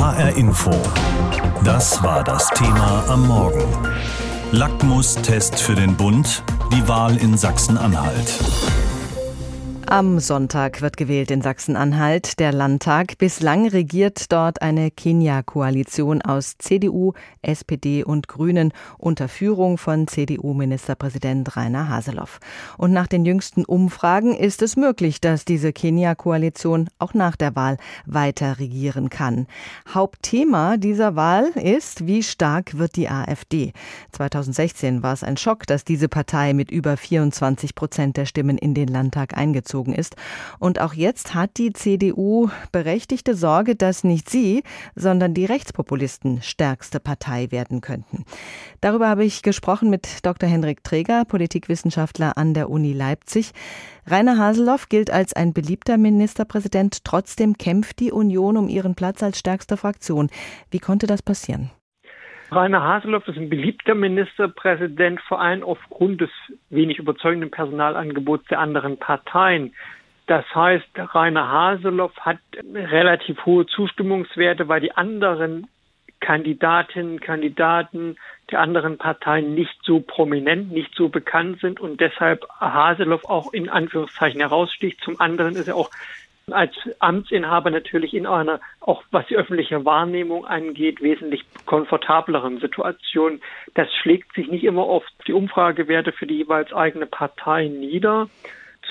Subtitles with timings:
[0.00, 0.70] HR Info.
[1.62, 3.62] Das war das Thema am Morgen.
[4.50, 6.42] Lackmustest für den Bund,
[6.72, 8.32] die Wahl in Sachsen-Anhalt.
[9.90, 13.18] Am Sonntag wird gewählt in Sachsen-Anhalt der Landtag.
[13.18, 21.88] Bislang regiert dort eine Kenia-Koalition aus CDU, SPD und Grünen unter Führung von CDU-Ministerpräsident Rainer
[21.88, 22.38] Haseloff.
[22.78, 27.76] Und nach den jüngsten Umfragen ist es möglich, dass diese Kenia-Koalition auch nach der Wahl
[28.06, 29.48] weiter regieren kann.
[29.92, 33.72] Hauptthema dieser Wahl ist, wie stark wird die AfD.
[34.12, 38.74] 2016 war es ein Schock, dass diese Partei mit über 24 Prozent der Stimmen in
[38.74, 40.16] den Landtag eingezogen eingezogen ist.
[40.58, 44.62] Und auch jetzt hat die CDU berechtigte Sorge, dass nicht sie,
[44.94, 48.24] sondern die Rechtspopulisten stärkste Partei werden könnten.
[48.80, 50.48] Darüber habe ich gesprochen mit Dr.
[50.48, 53.52] Hendrik Träger, Politikwissenschaftler an der Uni Leipzig.
[54.06, 57.04] Rainer Haseloff gilt als ein beliebter Ministerpräsident.
[57.04, 60.30] Trotzdem kämpft die Union um ihren Platz als stärkste Fraktion.
[60.70, 61.70] Wie konnte das passieren?
[62.50, 66.30] Rainer Haseloff ist ein beliebter Ministerpräsident, vor allem aufgrund des
[66.68, 69.72] wenig überzeugenden Personalangebots der anderen Parteien.
[70.26, 72.38] Das heißt, Rainer Haseloff hat
[72.74, 75.68] relativ hohe Zustimmungswerte, weil die anderen
[76.20, 78.16] Kandidatinnen, Kandidaten
[78.50, 83.68] der anderen Parteien nicht so prominent, nicht so bekannt sind und deshalb Haseloff auch in
[83.68, 85.00] Anführungszeichen heraussticht.
[85.02, 85.90] Zum anderen ist er auch
[86.52, 93.40] als Amtsinhaber natürlich in einer, auch was die öffentliche Wahrnehmung angeht, wesentlich komfortableren Situation.
[93.74, 98.28] Das schlägt sich nicht immer auf die Umfragewerte für die jeweils eigene Partei nieder,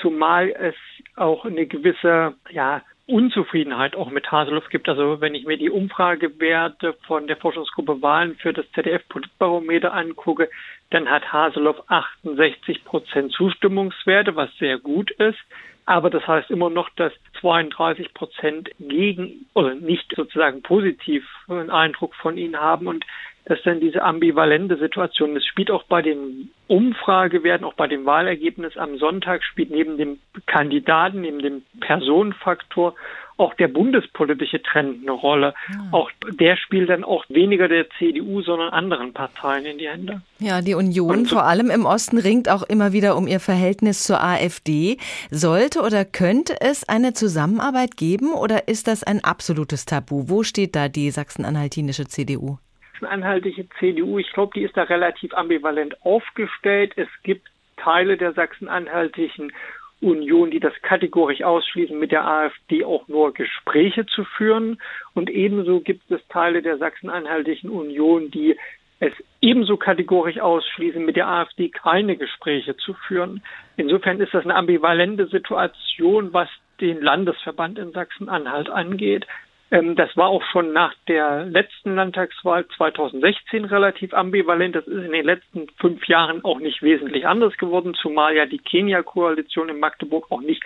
[0.00, 0.74] zumal es
[1.16, 4.88] auch eine gewisse, ja, Unzufriedenheit auch mit Haseloff gibt.
[4.88, 10.48] Also wenn ich mir die Umfragewerte von der Forschungsgruppe Wahlen für das ZDF-Politbarometer angucke,
[10.90, 15.38] dann hat Haseloff 68 Prozent Zustimmungswerte, was sehr gut ist.
[15.86, 22.14] Aber das heißt immer noch, dass 32 Prozent gegen oder nicht sozusagen positiv einen Eindruck
[22.14, 23.04] von ihnen haben und
[23.46, 28.76] dass dann diese ambivalente Situation, das spielt auch bei den Umfragewerten, auch bei dem Wahlergebnis
[28.76, 32.94] am Sonntag, spielt neben dem Kandidaten, neben dem Personenfaktor
[33.40, 35.54] auch der bundespolitische Trend eine Rolle.
[35.72, 35.80] Ja.
[35.80, 35.96] Ah.
[35.96, 40.20] Auch der spielt dann auch weniger der CDU, sondern anderen Parteien in die Hände.
[40.38, 44.22] Ja, die Union, vor allem im Osten, ringt auch immer wieder um ihr Verhältnis zur
[44.22, 44.98] AfD.
[45.30, 50.28] Sollte oder könnte es eine Zusammenarbeit geben oder ist das ein absolutes Tabu?
[50.28, 52.58] Wo steht da die sachsen-anhaltinische CDU?
[52.92, 56.92] Sachsen-anhaltische CDU, ich glaube, die ist da relativ ambivalent aufgestellt.
[56.96, 57.48] Es gibt
[57.78, 59.52] Teile der sachsen-anhaltischen
[60.00, 64.80] Union, die das kategorisch ausschließen, mit der AfD auch nur Gespräche zu führen.
[65.14, 68.56] Und ebenso gibt es Teile der Sachsen-Anhaltischen Union, die
[69.00, 73.42] es ebenso kategorisch ausschließen, mit der AfD keine Gespräche zu führen.
[73.76, 76.48] Insofern ist das eine ambivalente Situation, was
[76.80, 79.26] den Landesverband in Sachsen-Anhalt angeht.
[79.70, 84.74] Ähm, das war auch schon nach der letzten Landtagswahl 2016 relativ ambivalent.
[84.74, 88.58] Das ist in den letzten fünf Jahren auch nicht wesentlich anders geworden, zumal ja die
[88.58, 90.62] Kenia-Koalition in Magdeburg auch nicht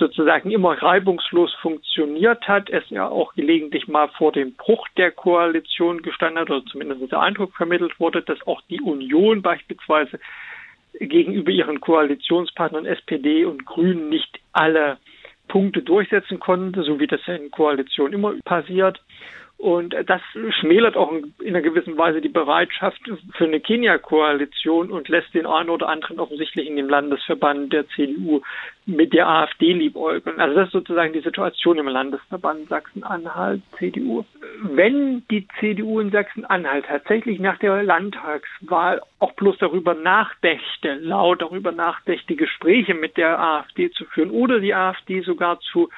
[0.00, 6.00] sozusagen immer reibungslos funktioniert hat, es ja auch gelegentlich mal vor dem Bruch der Koalition
[6.00, 10.18] gestanden hat oder zumindest der Eindruck vermittelt wurde, dass auch die Union beispielsweise
[10.98, 14.96] gegenüber ihren Koalitionspartnern SPD und Grünen nicht alle
[15.50, 19.02] Punkte durchsetzen konnte, so wie das ja in Koalition immer passiert.
[19.60, 20.22] Und das
[20.58, 22.98] schmälert auch in einer gewissen Weise die Bereitschaft
[23.34, 28.40] für eine Kenia-Koalition und lässt den einen oder anderen offensichtlich in dem Landesverband der CDU
[28.86, 30.40] mit der AfD liebäugeln.
[30.40, 34.24] Also das ist sozusagen die Situation im Landesverband Sachsen-Anhalt, CDU.
[34.62, 41.72] Wenn die CDU in Sachsen-Anhalt tatsächlich nach der Landtagswahl auch bloß darüber nachdächte, laut darüber
[41.72, 45.90] nachdächte, Gespräche mit der AfD zu führen oder die AfD sogar zu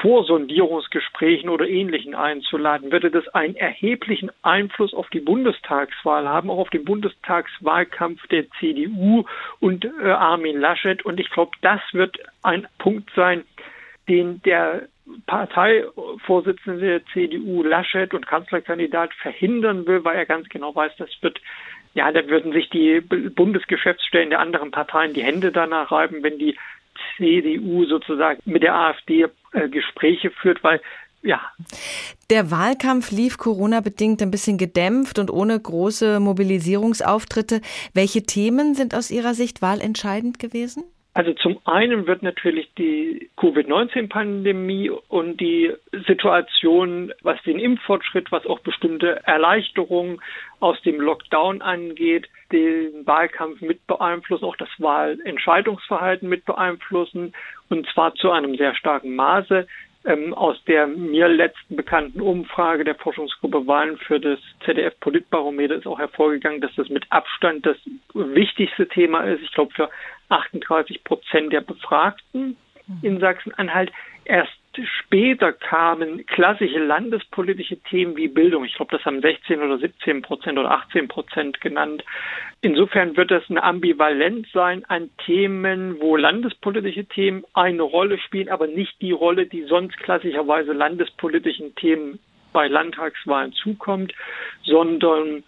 [0.00, 6.70] Vorsondierungsgesprächen oder Ähnlichen einzuladen, würde das einen erheblichen Einfluss auf die Bundestagswahl haben, auch auf
[6.70, 9.24] den Bundestagswahlkampf der CDU
[9.60, 11.04] und äh, Armin Laschet.
[11.04, 13.44] Und ich glaube, das wird ein Punkt sein,
[14.08, 14.88] den der
[15.26, 21.40] Parteivorsitzende der CDU Laschet und Kanzlerkandidat verhindern will, weil er ganz genau weiß, das wird
[21.94, 26.56] ja, da würden sich die Bundesgeschäftsstellen der anderen Parteien die Hände danach reiben, wenn die
[27.18, 30.80] CDU sozusagen mit der AfD äh, Gespräche führt, weil
[31.22, 31.40] ja.
[32.30, 37.60] Der Wahlkampf lief Corona-bedingt ein bisschen gedämpft und ohne große Mobilisierungsauftritte.
[37.92, 40.84] Welche Themen sind aus Ihrer Sicht wahlentscheidend gewesen?
[41.14, 45.72] Also zum einen wird natürlich die Covid-19-Pandemie und die
[46.06, 50.20] Situation, was den Impffortschritt, was auch bestimmte Erleichterungen
[50.60, 57.34] aus dem Lockdown angeht, den Wahlkampf mit beeinflussen, auch das Wahlentscheidungsverhalten mit beeinflussen
[57.68, 59.66] und zwar zu einem sehr starken Maße.
[60.04, 65.88] Ähm, aus der mir letzten bekannten Umfrage der Forschungsgruppe Wahlen für das ZDF Politbarometer ist
[65.88, 67.76] auch hervorgegangen, dass das mit Abstand das
[68.14, 69.42] wichtigste Thema ist.
[69.42, 69.90] Ich glaube, für
[70.28, 72.56] 38 Prozent der Befragten
[73.02, 73.92] in Sachsen-Anhalt.
[74.24, 78.64] Erst später kamen klassische landespolitische Themen wie Bildung.
[78.64, 82.04] Ich glaube, das haben 16 oder 17 Prozent oder 18 Prozent genannt.
[82.60, 88.66] Insofern wird das eine Ambivalenz sein an Themen, wo landespolitische Themen eine Rolle spielen, aber
[88.66, 92.18] nicht die Rolle, die sonst klassischerweise landespolitischen Themen
[92.52, 94.12] bei Landtagswahlen zukommt,
[94.64, 95.44] sondern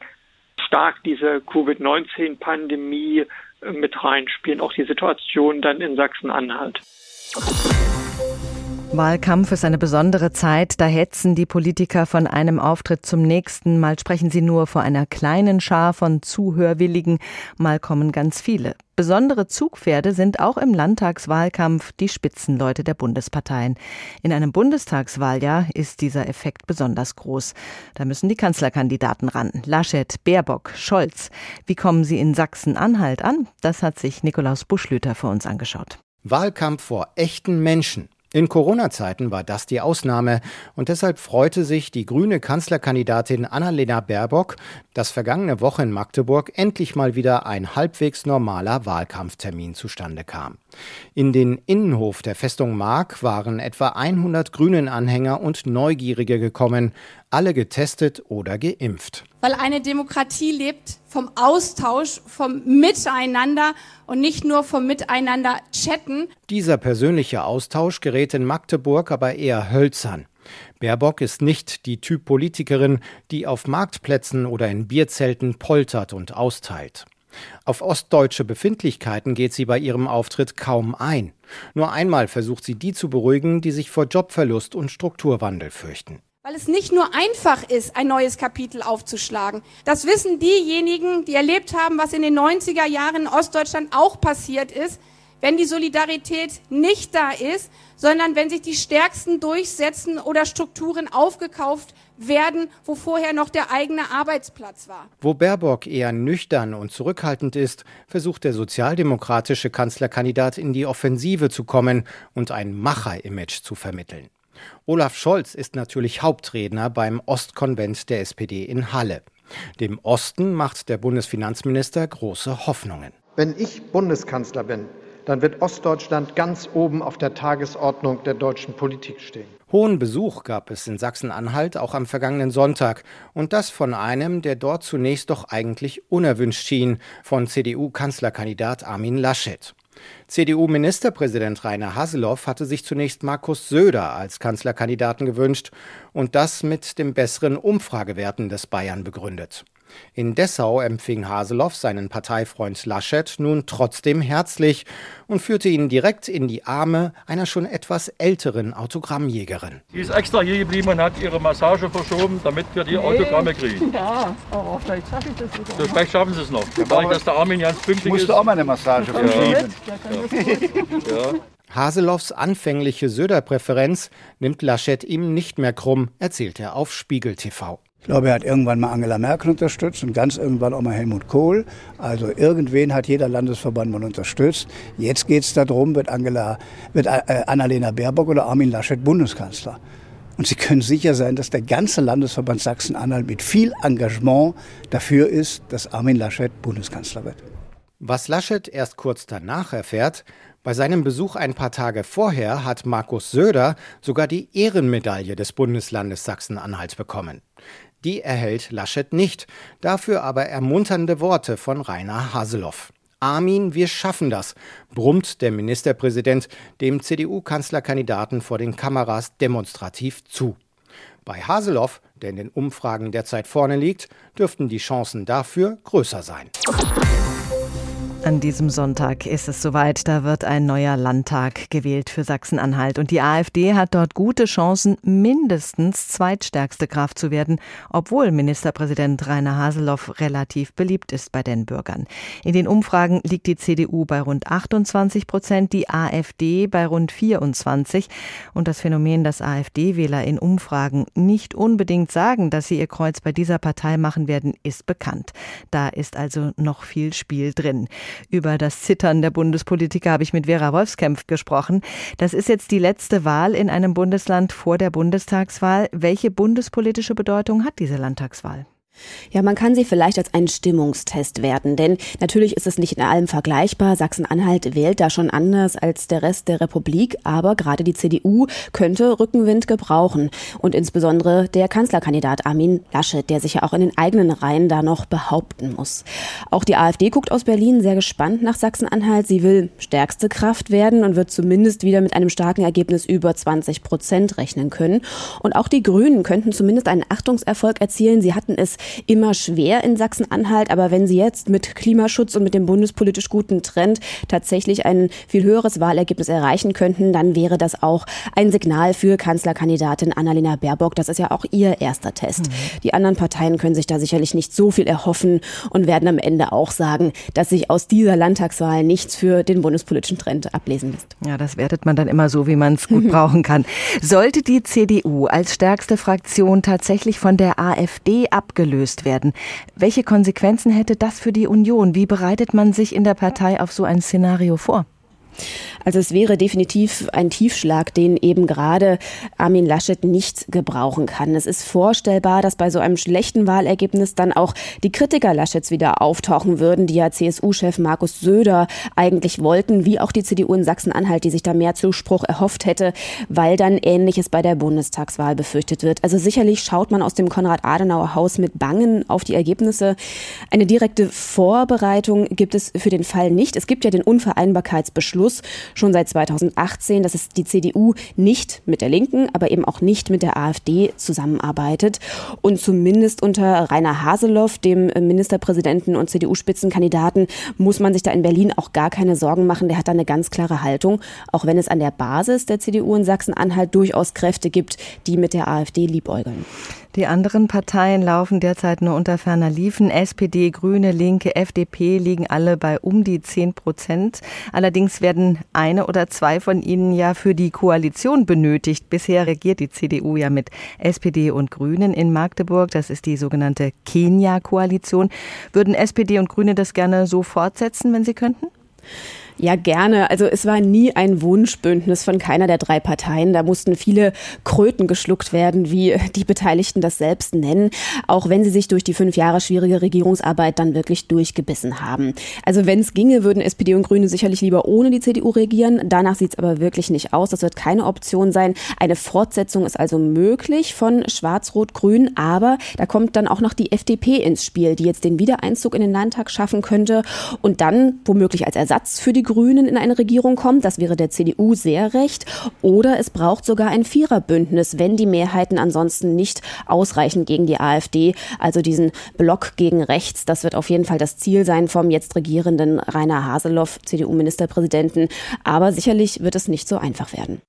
[0.67, 3.27] stark diese Covid-19-Pandemie
[3.73, 6.81] mit reinspielen, auch die Situation dann in Sachsen-Anhalt.
[8.93, 13.97] Wahlkampf ist eine besondere Zeit, da hetzen die Politiker von einem Auftritt zum nächsten, mal
[13.97, 17.19] sprechen sie nur vor einer kleinen Schar von Zuhörwilligen,
[17.57, 18.75] mal kommen ganz viele.
[18.97, 23.77] Besondere Zugpferde sind auch im Landtagswahlkampf die Spitzenleute der Bundesparteien.
[24.23, 27.55] In einem Bundestagswahljahr ist dieser Effekt besonders groß.
[27.95, 29.53] Da müssen die Kanzlerkandidaten ran.
[29.67, 31.31] Laschet, Baerbock, Scholz.
[31.65, 33.47] Wie kommen sie in Sachsen-Anhalt an?
[33.61, 36.01] Das hat sich Nikolaus Buschlüter für uns angeschaut.
[36.25, 38.09] Wahlkampf vor echten Menschen.
[38.33, 40.41] In Corona-Zeiten war das die Ausnahme
[40.77, 44.55] und deshalb freute sich die grüne Kanzlerkandidatin Annalena Baerbock,
[44.95, 50.59] dass vergangene Woche in Magdeburg endlich mal wieder ein halbwegs normaler Wahlkampftermin zustande kam.
[51.15, 56.93] In den Innenhof der Festung Mark waren etwa 100 Grünen-Anhänger und Neugierige gekommen,
[57.31, 59.25] alle getestet oder geimpft.
[59.41, 63.75] Weil eine Demokratie lebt vom Austausch, vom Miteinander
[64.07, 66.29] und nicht nur vom Miteinander chatten.
[66.51, 70.27] Dieser persönliche Austausch gerät in Magdeburg aber eher hölzern.
[70.81, 73.01] Baerbock ist nicht die Typ Politikerin,
[73.31, 77.05] die auf Marktplätzen oder in Bierzelten poltert und austeilt.
[77.65, 81.33] Auf ostdeutsche Befindlichkeiten geht sie bei ihrem Auftritt kaum ein.
[81.75, 86.21] Nur einmal versucht sie die zu beruhigen, die sich vor Jobverlust und Strukturwandel fürchten.
[86.43, 89.63] Weil es nicht nur einfach ist, ein neues Kapitel aufzuschlagen.
[89.85, 94.73] Das wissen diejenigen, die erlebt haben, was in den 90er Jahren in Ostdeutschland auch passiert
[94.73, 95.01] ist,
[95.41, 101.95] wenn die Solidarität nicht da ist, sondern wenn sich die Stärksten durchsetzen oder Strukturen aufgekauft
[102.17, 105.09] werden, wo vorher noch der eigene Arbeitsplatz war.
[105.21, 111.65] Wo Baerbock eher nüchtern und zurückhaltend ist, versucht der sozialdemokratische Kanzlerkandidat in die Offensive zu
[111.65, 114.29] kommen und ein Macher-Image zu vermitteln.
[114.87, 119.23] Olaf Scholz ist natürlich Hauptredner beim Ostkonvent der SPD in Halle.
[119.81, 123.13] Dem Osten macht der Bundesfinanzminister große Hoffnungen.
[123.37, 124.87] Wenn ich Bundeskanzler bin,
[125.31, 129.47] dann wird Ostdeutschland ganz oben auf der Tagesordnung der deutschen Politik stehen.
[129.71, 134.57] Hohen Besuch gab es in Sachsen-Anhalt auch am vergangenen Sonntag und das von einem, der
[134.57, 139.73] dort zunächst doch eigentlich unerwünscht schien, von CDU-Kanzlerkandidat Armin Laschet.
[140.27, 145.71] CDU-Ministerpräsident Rainer Haseloff hatte sich zunächst Markus Söder als Kanzlerkandidaten gewünscht
[146.13, 149.65] und das mit den besseren Umfragewerten des Bayern begründet.
[150.15, 154.87] In Dessau empfing Haseloff seinen Parteifreund Laschet nun trotzdem herzlich
[155.27, 159.81] und führte ihn direkt in die Arme einer schon etwas älteren Autogrammjägerin.
[159.93, 162.99] Die ist extra hier geblieben und hat ihre Massage verschoben, damit wir die nee.
[162.99, 163.93] Autogramme kriegen.
[163.93, 165.77] Ja, aber vielleicht schaffe ich das sogar.
[165.79, 166.65] So, vielleicht schaffen Sie es noch.
[166.77, 168.39] Dann ja, ich, dass der Armin ganz pünktlich ich musste ist.
[168.39, 169.75] auch mal eine Massage verschieben.
[169.87, 171.15] Ja.
[171.15, 171.35] ja.
[171.71, 174.11] Haseloffs anfängliche Söder-Präferenz
[174.41, 177.79] nimmt Laschet ihm nicht mehr krumm, erzählt er auf Spiegel TV.
[178.01, 181.29] Ich glaube, er hat irgendwann mal Angela Merkel unterstützt und ganz irgendwann auch mal Helmut
[181.29, 181.67] Kohl.
[181.99, 184.69] Also irgendwen hat jeder Landesverband mal unterstützt.
[184.97, 186.59] Jetzt geht es darum, wird, Angela,
[186.95, 189.79] wird äh, Annalena Baerbock oder Armin Laschet Bundeskanzler.
[190.39, 194.55] Und Sie können sicher sein, dass der ganze Landesverband Sachsen-Anhalt mit viel Engagement
[194.89, 197.37] dafür ist, dass Armin Laschet Bundeskanzler wird.
[197.99, 200.25] Was Laschet erst kurz danach erfährt,
[200.63, 206.25] bei seinem Besuch ein paar Tage vorher hat Markus Söder sogar die Ehrenmedaille des Bundeslandes
[206.25, 207.43] Sachsen-Anhalt bekommen.
[208.05, 209.47] Die erhält Laschet nicht,
[209.81, 212.93] dafür aber ermunternde Worte von Rainer Haseloff.
[213.21, 214.55] Armin, wir schaffen das,
[214.95, 216.49] brummt der Ministerpräsident
[216.81, 220.57] dem CDU-Kanzlerkandidaten vor den Kameras demonstrativ zu.
[221.27, 226.49] Bei Haseloff, der in den Umfragen derzeit vorne liegt, dürften die Chancen dafür größer sein.
[228.23, 233.11] An diesem Sonntag ist es soweit, da wird ein neuer Landtag gewählt für Sachsen-Anhalt und
[233.11, 237.59] die AfD hat dort gute Chancen, mindestens zweitstärkste Kraft zu werden,
[237.89, 242.07] obwohl Ministerpräsident Rainer Haseloff relativ beliebt ist bei den Bürgern.
[242.45, 248.09] In den Umfragen liegt die CDU bei rund 28 Prozent, die AfD bei rund 24
[248.53, 253.33] und das Phänomen, dass AfD-Wähler in Umfragen nicht unbedingt sagen, dass sie ihr Kreuz bei
[253.33, 255.33] dieser Partei machen werden, ist bekannt.
[255.71, 257.89] Da ist also noch viel Spiel drin.
[258.29, 261.81] Über das Zittern der Bundespolitiker habe ich mit Vera Wolfskämpf gesprochen.
[262.19, 265.89] Das ist jetzt die letzte Wahl in einem Bundesland vor der Bundestagswahl.
[265.93, 268.67] Welche bundespolitische Bedeutung hat diese Landtagswahl?
[269.33, 273.03] Ja, man kann sie vielleicht als einen Stimmungstest werten, denn natürlich ist es nicht in
[273.03, 273.95] allem vergleichbar.
[273.95, 279.21] Sachsen-Anhalt wählt da schon anders als der Rest der Republik, aber gerade die CDU könnte
[279.21, 284.33] Rückenwind gebrauchen und insbesondere der Kanzlerkandidat Armin Laschet, der sich ja auch in den eigenen
[284.33, 286.05] Reihen da noch behaupten muss.
[286.51, 289.29] Auch die AfD guckt aus Berlin sehr gespannt nach Sachsen-Anhalt.
[289.29, 293.85] Sie will stärkste Kraft werden und wird zumindest wieder mit einem starken Ergebnis über 20
[293.85, 295.03] Prozent rechnen können.
[295.41, 298.23] Und auch die Grünen könnten zumindest einen Achtungserfolg erzielen.
[298.23, 300.71] Sie hatten es immer schwer in Sachsen-Anhalt.
[300.71, 305.43] Aber wenn Sie jetzt mit Klimaschutz und mit dem bundespolitisch guten Trend tatsächlich ein viel
[305.43, 310.95] höheres Wahlergebnis erreichen könnten, dann wäre das auch ein Signal für Kanzlerkandidatin Annalena Baerbock.
[310.95, 312.47] Das ist ja auch ihr erster Test.
[312.47, 312.81] Mhm.
[312.83, 316.53] Die anderen Parteien können sich da sicherlich nicht so viel erhoffen und werden am Ende
[316.53, 321.17] auch sagen, dass sich aus dieser Landtagswahl nichts für den bundespolitischen Trend ablesen lässt.
[321.27, 323.65] Ja, das wertet man dann immer so, wie man es gut brauchen kann.
[324.01, 329.33] Sollte die CDU als stärkste Fraktion tatsächlich von der AfD abgelöst aufgelöst werden.
[329.77, 331.95] Welche Konsequenzen hätte das für die Union?
[331.95, 334.87] Wie bereitet man sich in der Partei auf so ein Szenario vor?
[335.85, 338.99] Also es wäre definitiv ein Tiefschlag, den eben gerade
[339.39, 341.35] Armin Laschet nicht gebrauchen kann.
[341.35, 346.03] Es ist vorstellbar, dass bei so einem schlechten Wahlergebnis dann auch die Kritiker Laschets wieder
[346.03, 348.67] auftauchen würden, die ja CSU-Chef Markus Söder
[348.97, 352.93] eigentlich wollten, wie auch die CDU in Sachsen-Anhalt, die sich da mehr Zuspruch erhofft hätte,
[353.29, 356.03] weil dann Ähnliches bei der Bundestagswahl befürchtet wird.
[356.05, 359.97] Also sicherlich schaut man aus dem Konrad-Adenauer-Haus mit Bangen auf die Ergebnisse.
[360.51, 363.57] Eine direkte Vorbereitung gibt es für den Fall nicht.
[363.57, 365.30] Es gibt ja den Unvereinbarkeitsbeschluss
[365.75, 370.11] schon seit 2018, dass es die CDU nicht mit der Linken, aber eben auch nicht
[370.11, 371.99] mit der AfD zusammenarbeitet.
[372.43, 378.53] Und zumindest unter Rainer Haseloff, dem Ministerpräsidenten und CDU-Spitzenkandidaten, muss man sich da in Berlin
[378.57, 379.69] auch gar keine Sorgen machen.
[379.69, 381.01] Der hat da eine ganz klare Haltung,
[381.33, 385.35] auch wenn es an der Basis der CDU in Sachsen-Anhalt durchaus Kräfte gibt, die mit
[385.35, 386.45] der AfD liebäugeln.
[386.97, 389.91] Die anderen Parteien laufen derzeit nur unter ferner Liefen.
[389.91, 394.21] SPD, Grüne, Linke, FDP liegen alle bei um die 10 Prozent.
[394.53, 398.91] Allerdings werden eine oder zwei von ihnen ja für die Koalition benötigt.
[398.91, 402.73] Bisher regiert die CDU ja mit SPD und Grünen in Magdeburg.
[402.73, 405.11] Das ist die sogenannte Kenia-Koalition.
[405.53, 408.47] Würden SPD und Grüne das gerne so fortsetzen, wenn sie könnten?
[409.39, 410.11] Ja, gerne.
[410.11, 413.33] Also es war nie ein Wunschbündnis von keiner der drei Parteien.
[413.33, 414.13] Da mussten viele
[414.45, 417.71] Kröten geschluckt werden, wie die Beteiligten das selbst nennen,
[418.07, 422.15] auch wenn sie sich durch die fünf Jahre schwierige Regierungsarbeit dann wirklich durchgebissen haben.
[422.45, 425.81] Also wenn es ginge, würden SPD und Grüne sicherlich lieber ohne die CDU regieren.
[425.85, 427.31] Danach sieht es aber wirklich nicht aus.
[427.31, 428.55] Das wird keine Option sein.
[428.79, 434.17] Eine Fortsetzung ist also möglich von Schwarz-Rot-Grün, aber da kommt dann auch noch die FDP
[434.17, 437.03] ins Spiel, die jetzt den Wiedereinzug in den Landtag schaffen könnte
[437.41, 440.65] und dann womöglich als Ersatz für die Grünen in eine Regierung kommt.
[440.65, 442.27] Das wäre der CDU sehr recht.
[442.63, 448.17] Oder es braucht sogar ein Viererbündnis, wenn die Mehrheiten ansonsten nicht ausreichen gegen die AfD.
[448.41, 450.25] Also diesen Block gegen rechts.
[450.25, 455.09] Das wird auf jeden Fall das Ziel sein vom jetzt regierenden Rainer Haseloff, CDU-Ministerpräsidenten.
[455.45, 457.41] Aber sicherlich wird es nicht so einfach werden.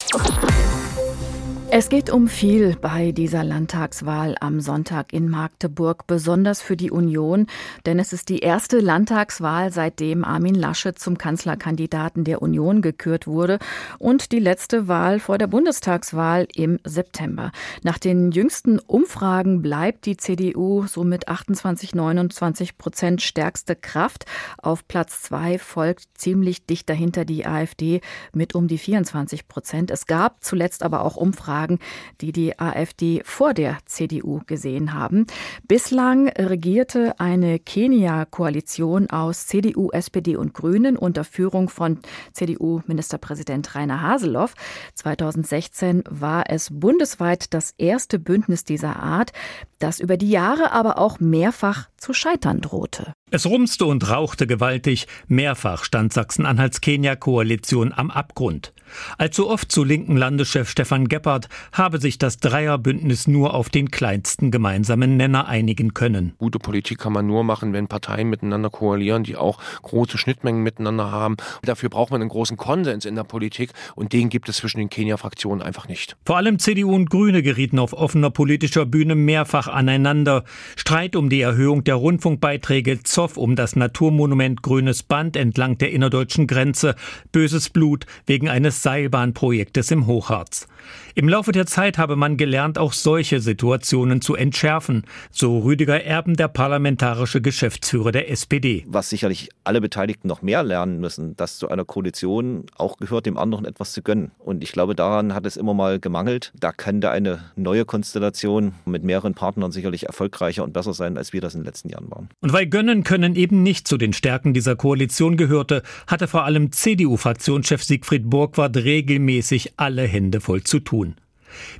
[1.74, 7.48] Es geht um viel bei dieser Landtagswahl am Sonntag in Magdeburg, besonders für die Union,
[7.86, 13.58] denn es ist die erste Landtagswahl, seitdem Armin Laschet zum Kanzlerkandidaten der Union gekürt wurde
[14.00, 17.54] und die letzte Wahl vor der Bundestagswahl im September.
[17.84, 24.25] Nach den jüngsten Umfragen bleibt die CDU somit 28, 29 Prozent stärkste Kraft.
[24.62, 28.01] Auf Platz zwei folgt ziemlich dicht dahinter die AfD
[28.34, 29.90] mit um die 24 Prozent.
[29.90, 31.80] Es gab zuletzt aber auch Umfragen, Umfragen,
[32.22, 35.25] die die AfD vor der CDU gesehen haben.
[35.68, 42.00] Bislang regierte eine Kenia-Koalition aus CDU, SPD und Grünen unter Führung von
[42.34, 44.53] CDU-Ministerpräsident Rainer Haseloff.
[44.96, 49.32] 2016 war es bundesweit das erste Bündnis dieser Art,
[49.80, 53.13] das über die Jahre aber auch mehrfach zu scheitern drohte.
[53.34, 55.08] Es rumste und rauchte gewaltig.
[55.30, 58.74] Mehrfach stand Sachsen-Anhalts Kenia-Koalition am Abgrund.
[59.18, 64.52] Allzu oft zu linken Landeschef Stefan Gebhardt habe sich das Dreierbündnis nur auf den kleinsten
[64.52, 66.34] gemeinsamen Nenner einigen können.
[66.38, 71.12] Gute Politik kann man nur machen, wenn Parteien miteinander koalieren, die auch große Schnittmengen miteinander
[71.12, 71.38] haben.
[71.64, 74.90] Dafür braucht man einen großen Konsens in der Politik und den gibt es zwischen den
[74.90, 76.16] Kenia-Fraktionen einfach nicht.
[76.26, 80.44] Vor allem CDU und Grüne gerieten auf offener politischer Bühne mehrfach aneinander.
[80.76, 86.48] Streit um die Erhöhung der Rundfunkbeiträge Zoff um das Naturmonument Grünes Band entlang der innerdeutschen
[86.48, 86.96] Grenze.
[87.32, 90.68] Böses Blut wegen eines Seilbahnprojektes im Hochharz.
[91.13, 96.36] Im Laufe der Zeit habe man gelernt, auch solche Situationen zu entschärfen, so Rüdiger Erben,
[96.36, 98.86] der parlamentarische Geschäftsführer der SPD.
[98.88, 103.38] Was sicherlich alle Beteiligten noch mehr lernen müssen, dass zu einer Koalition auch gehört, dem
[103.38, 104.32] anderen etwas zu gönnen.
[104.40, 106.54] Und ich glaube, daran hat es immer mal gemangelt.
[106.60, 111.42] Da könnte eine neue Konstellation mit mehreren Partnern sicherlich erfolgreicher und besser sein, als wir
[111.42, 112.30] das in den letzten Jahren waren.
[112.40, 116.72] Und weil Gönnen können eben nicht zu den Stärken dieser Koalition gehörte, hatte vor allem
[116.72, 121.15] CDU-Fraktionschef Siegfried Burgwart regelmäßig alle Hände voll zu tun.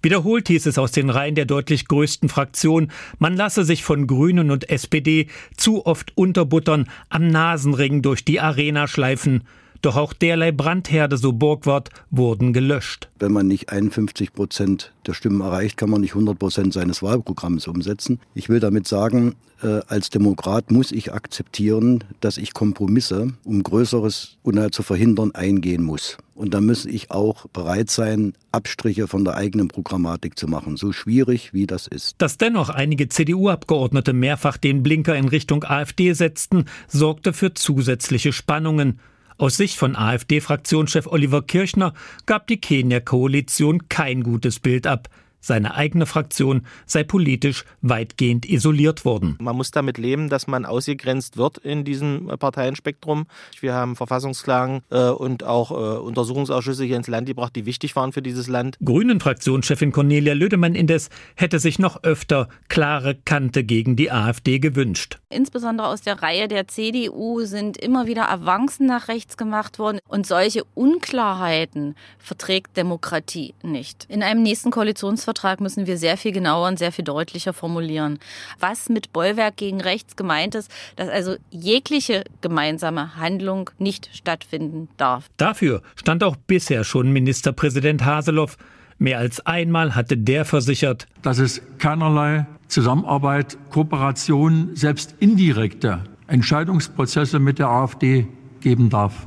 [0.02, 4.52] Wiederholt hieß es aus den Reihen der deutlich größten Fraktion, man lasse sich von Grünen
[4.52, 9.46] und SPD zu oft unterbuttern, am Nasenring durch die Arena schleifen.
[9.82, 13.10] Doch auch derlei Brandherde, so Burgwart, wurden gelöscht.
[13.18, 17.68] Wenn man nicht 51 Prozent der Stimmen erreicht, kann man nicht 100 Prozent seines Wahlprogramms
[17.68, 18.20] umsetzen.
[18.36, 24.38] Ich will damit sagen, äh, als Demokrat muss ich akzeptieren, dass ich Kompromisse, um Größeres
[24.72, 26.18] zu verhindern, eingehen muss.
[26.36, 30.92] Und da muss ich auch bereit sein, Abstriche von der eigenen Programmatik zu machen, so
[30.92, 32.16] schwierig wie das ist.
[32.20, 39.00] Dass dennoch einige CDU-Abgeordnete mehrfach den Blinker in Richtung AfD setzten, sorgte für zusätzliche Spannungen.
[39.42, 41.96] Aus Sicht von AfD-Fraktionschef Oliver Kirchner
[42.28, 45.10] gab die Kenia-Koalition kein gutes Bild ab.
[45.42, 49.38] Seine eigene Fraktion sei politisch weitgehend isoliert worden.
[49.42, 53.26] Man muss damit leben, dass man ausgegrenzt wird in diesem Parteienspektrum.
[53.60, 58.14] Wir haben Verfassungsklagen äh, und auch äh, Untersuchungsausschüsse hier ins Land gebracht, die wichtig waren
[58.14, 58.78] für dieses Land.
[58.86, 65.18] Grünen-Fraktionschefin Cornelia Lödemann indes hätte sich noch öfter klare Kante gegen die AfD gewünscht.
[65.30, 70.28] Insbesondere aus der Reihe der CDU sind immer wieder Avancen nach rechts gemacht worden und
[70.28, 74.06] solche Unklarheiten verträgt Demokratie nicht.
[74.08, 78.20] In einem nächsten Koalitionsvertrag Koalitionsvertrag müssen wir sehr viel genauer und sehr viel deutlicher formulieren.
[78.60, 85.30] Was mit Bollwerk gegen rechts gemeint ist, dass also jegliche gemeinsame Handlung nicht stattfinden darf.
[85.38, 88.58] Dafür stand auch bisher schon Ministerpräsident Haseloff.
[88.98, 97.60] Mehr als einmal hatte der versichert, dass es keinerlei Zusammenarbeit, Kooperation, selbst indirekte Entscheidungsprozesse mit
[97.60, 98.28] der AfD
[98.62, 99.26] geben darf.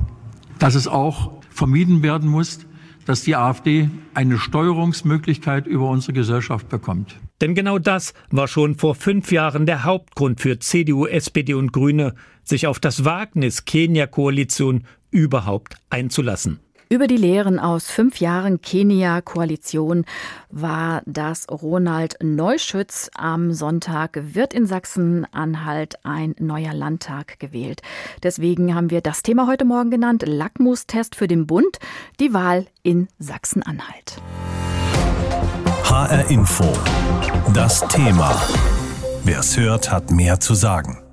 [0.59, 2.64] Dass es auch vermieden werden muss,
[3.05, 7.15] dass die AfD eine Steuerungsmöglichkeit über unsere Gesellschaft bekommt.
[7.41, 12.15] Denn genau das war schon vor fünf Jahren der Hauptgrund für CDU, SPD und Grüne,
[12.43, 16.59] sich auf das Wagnis Kenia-Koalition überhaupt einzulassen.
[16.87, 20.05] Über die Lehren aus fünf Jahren Kenia-Koalition
[20.51, 23.09] war das Ronald Neuschütz.
[23.15, 27.81] Am Sonntag wird in Sachsen-Anhalt ein neuer Landtag gewählt.
[28.21, 31.79] Deswegen haben wir das Thema heute Morgen genannt, Lackmustest für den Bund,
[32.19, 34.21] die Wahl in Sachsen-Anhalt.
[35.85, 36.71] HR Info.
[37.53, 38.39] Das Thema.
[39.23, 41.04] Wer es hört, hat mehr zu sagen.